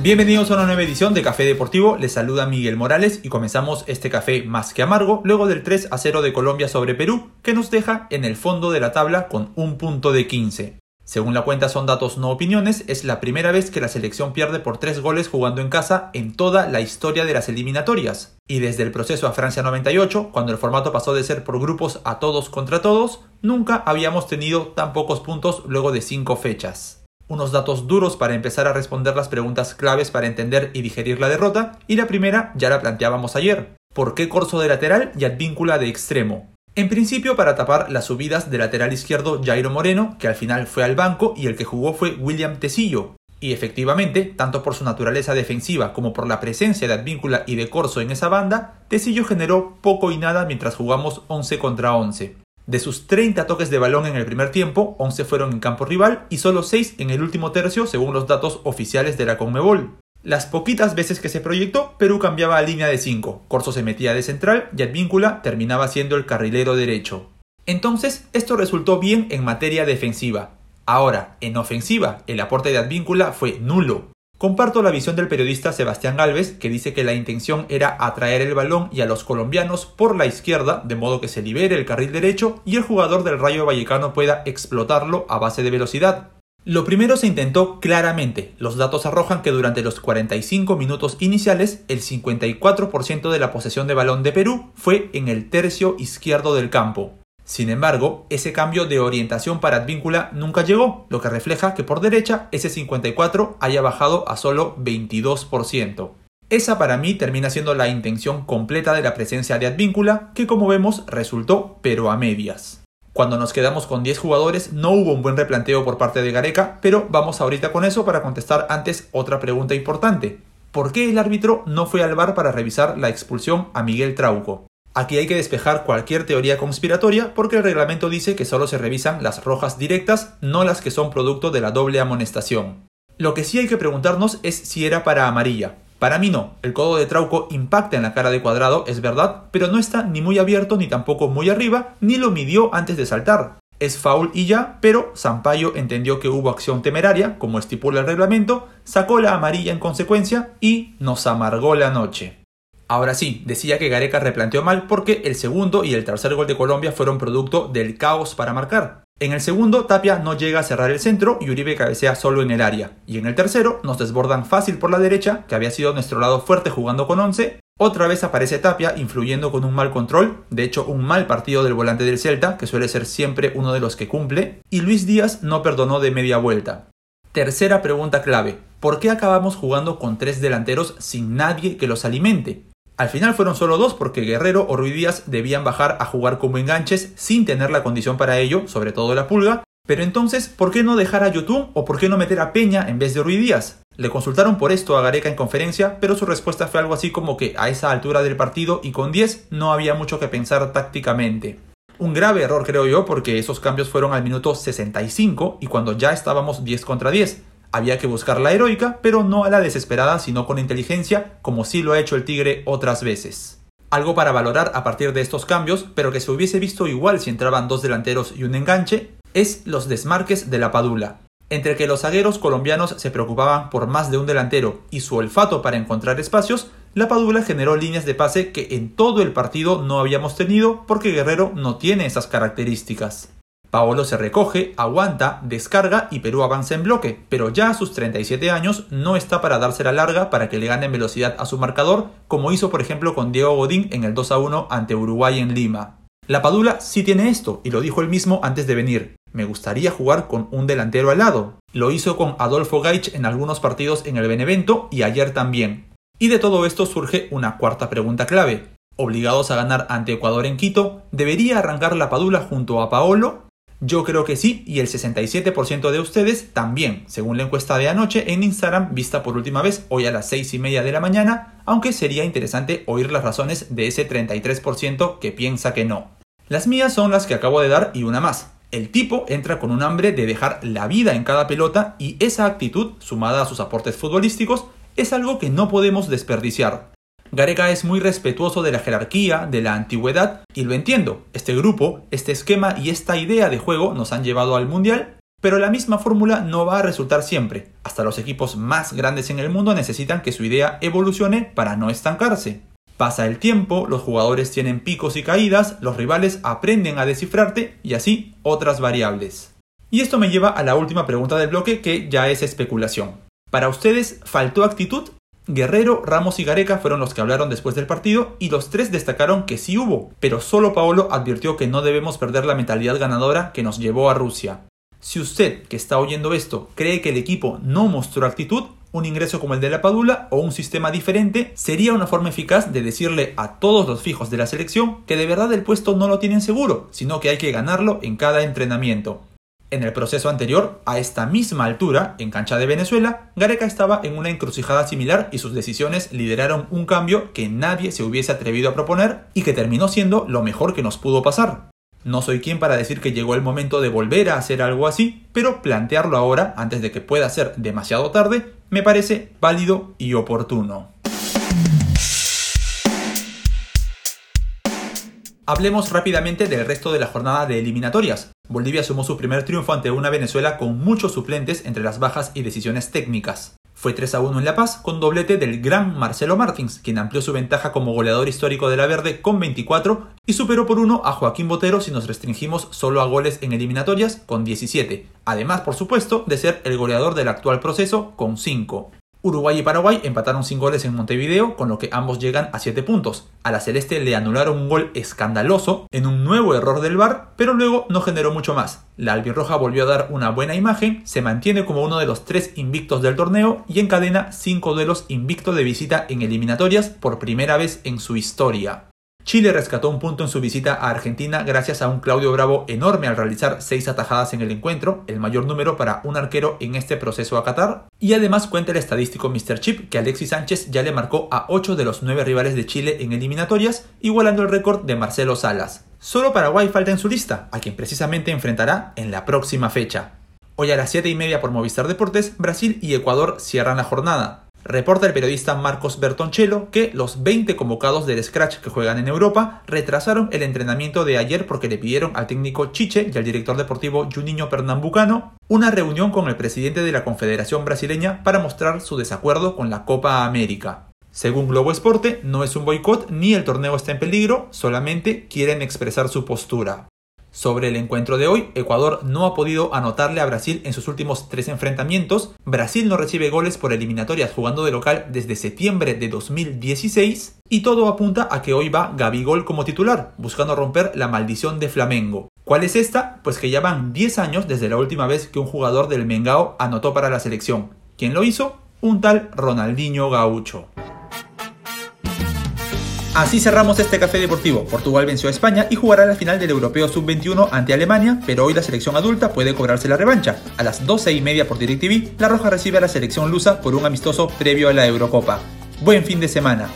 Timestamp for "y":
3.24-3.30, 18.46-18.60, 30.72-30.82, 31.86-31.96, 35.16-35.24, 41.36-41.46, 43.40-43.52, 47.46-47.56, 50.10-50.18, 56.28-56.36, 64.76-64.82, 78.92-79.00, 82.64-82.76, 144.34-144.46, 150.60-150.96, 155.84-155.92, 161.40-161.50, 163.06-163.18, 174.70-174.80, 198.82-198.90, 205.60-205.68, 218.36-218.44, 224.90-225.00, 236.10-236.20, 247.62-247.70, 254.90-255.02, 256.18-256.28, 264.66-264.80, 270.54-270.58, 277.94-278.02, 281.98-282.16, 290.54-290.64, 292.78-292.90, 305.16-305.22, 307.84-307.94, 309.92-310.00, 316.40-316.44, 318.38-318.50, 345.30-345.38, 349.34-349.42, 359.98-360.14, 372.34-372.42, 380.26-380.32, 389.58-389.62, 403.68-403.80, 418.00-418.14, 431.06-431.14, 432.80-432.94, 443.12-443.16, 467.48-467.60, 485.70-485.74, 491.10-491.20